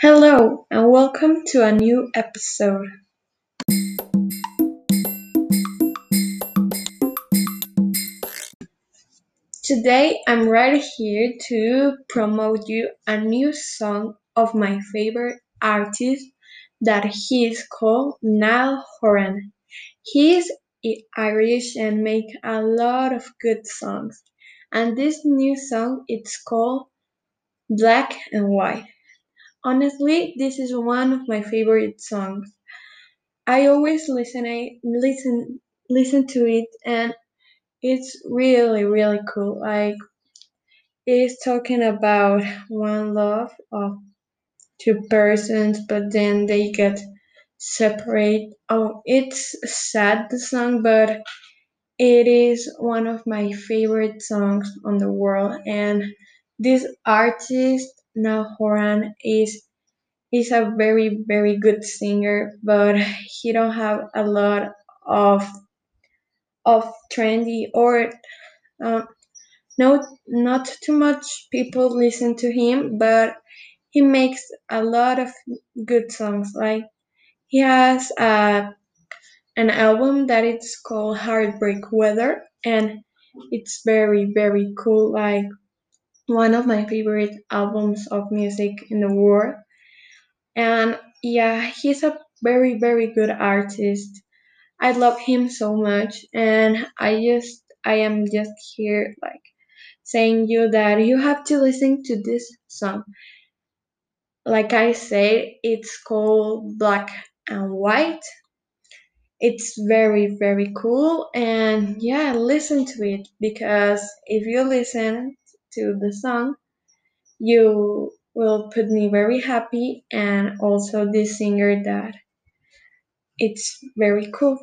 Hello 0.00 0.64
and 0.70 0.88
welcome 0.92 1.42
to 1.46 1.64
a 1.64 1.72
new 1.72 2.08
episode. 2.14 2.86
Today 9.64 10.20
I'm 10.28 10.48
right 10.48 10.80
here 10.96 11.32
to 11.48 11.96
promote 12.08 12.68
you 12.68 12.90
a 13.08 13.18
new 13.20 13.52
song 13.52 14.14
of 14.36 14.54
my 14.54 14.78
favorite 14.92 15.40
artist 15.60 16.24
that 16.82 17.06
he 17.06 17.46
is 17.46 17.66
called 17.66 18.18
Niall 18.22 18.86
Horan. 19.00 19.52
He 20.04 20.36
is 20.36 20.52
Irish 21.16 21.74
and 21.74 22.04
make 22.04 22.30
a 22.44 22.62
lot 22.62 23.12
of 23.12 23.26
good 23.42 23.66
songs. 23.66 24.22
And 24.70 24.96
this 24.96 25.22
new 25.24 25.56
song 25.56 26.04
it's 26.06 26.40
called 26.40 26.86
Black 27.68 28.16
and 28.30 28.48
White. 28.48 28.84
Honestly, 29.64 30.34
this 30.36 30.58
is 30.58 30.74
one 30.74 31.12
of 31.12 31.28
my 31.28 31.42
favorite 31.42 32.00
songs. 32.00 32.52
I 33.48 33.66
always 33.66 34.08
listen 34.08 34.46
it, 34.46 34.78
listen 34.84 35.60
listen 35.90 36.26
to 36.28 36.46
it 36.46 36.68
and 36.84 37.14
it's 37.82 38.22
really 38.26 38.84
really 38.84 39.20
cool. 39.34 39.60
Like 39.60 39.96
it's 41.06 41.42
talking 41.44 41.82
about 41.82 42.42
one 42.68 43.14
love 43.14 43.50
of 43.72 43.98
two 44.80 45.02
persons 45.10 45.80
but 45.88 46.04
then 46.12 46.46
they 46.46 46.70
get 46.72 47.00
separate. 47.58 48.50
Oh, 48.70 49.02
it's 49.06 49.56
sad 49.64 50.28
the 50.30 50.38
song 50.40 50.82
but 50.82 51.22
it 51.98 52.26
is 52.28 52.72
one 52.80 53.06
of 53.06 53.22
my 53.26 53.52
favorite 53.52 54.22
songs 54.22 54.70
on 54.84 54.98
the 54.98 55.12
world 55.12 55.60
and 55.66 56.04
this 56.58 56.86
artist 57.06 57.88
Niall 58.18 58.56
Horan 58.58 59.14
is 59.24 59.62
he's 60.30 60.52
a 60.52 60.72
very 60.76 61.24
very 61.28 61.58
good 61.58 61.84
singer 61.84 62.52
but 62.62 62.96
he 63.42 63.52
don't 63.52 63.74
have 63.74 64.00
a 64.14 64.24
lot 64.26 64.72
of 65.06 65.46
of 66.64 66.92
trendy 67.12 67.66
or 67.74 68.10
uh, 68.84 69.02
no 69.78 70.02
not 70.28 70.66
too 70.84 70.92
much 70.92 71.48
people 71.52 71.96
listen 71.96 72.36
to 72.36 72.52
him 72.52 72.98
but 72.98 73.36
he 73.90 74.02
makes 74.02 74.42
a 74.70 74.82
lot 74.84 75.18
of 75.18 75.30
good 75.86 76.12
songs. 76.12 76.52
Like 76.54 76.84
he 77.48 77.60
has 77.60 78.12
a 78.18 78.70
an 79.56 79.70
album 79.70 80.28
that 80.28 80.44
it's 80.44 80.80
called 80.80 81.18
heartbreak 81.18 81.84
weather 81.92 82.44
and 82.64 83.00
it's 83.52 83.82
very 83.84 84.32
very 84.34 84.74
cool. 84.78 85.12
Like 85.12 85.46
one 86.28 86.54
of 86.54 86.66
my 86.66 86.86
favorite 86.86 87.34
albums 87.50 88.06
of 88.12 88.30
music 88.32 88.74
in 88.90 89.00
the 89.00 89.12
world. 89.14 89.56
And 90.56 91.00
yeah 91.22 91.70
he's 91.70 92.02
a 92.02 92.18
very 92.42 92.78
very 92.78 93.06
good 93.14 93.30
artist. 93.30 94.20
I 94.80 94.92
love 94.92 95.18
him 95.20 95.48
so 95.50 95.76
much 95.76 96.26
and 96.34 96.86
i 96.98 97.22
just 97.24 97.62
i 97.84 97.94
am 97.96 98.26
just 98.32 98.52
here 98.76 99.14
like 99.22 99.42
saying 100.04 100.48
you 100.48 100.70
that 100.70 101.04
you 101.04 101.18
have 101.18 101.44
to 101.46 101.58
listen 101.60 102.02
to 102.04 102.22
this 102.22 102.56
song. 102.68 103.04
Like 104.44 104.72
i 104.72 104.90
said 104.94 105.46
it's 105.62 106.02
called 106.02 106.76
black 106.76 107.08
and 107.48 107.70
white. 107.72 108.24
It's 109.40 109.74
very 109.80 110.36
very 110.38 110.72
cool 110.76 111.28
and 111.34 112.00
yeah 112.00 112.34
listen 112.34 112.84
to 112.84 113.02
it 113.02 113.26
because 113.40 114.00
if 114.26 114.46
you 114.46 114.62
listen 114.62 115.36
to 115.78 115.96
the 115.98 116.12
song, 116.12 116.54
you 117.38 118.10
will 118.34 118.70
put 118.74 118.88
me 118.88 119.08
very 119.08 119.40
happy 119.40 120.04
and 120.12 120.60
also 120.60 121.10
this 121.10 121.38
singer 121.38 121.82
that 121.84 122.14
it's 123.38 123.78
very 123.96 124.30
cool. 124.32 124.58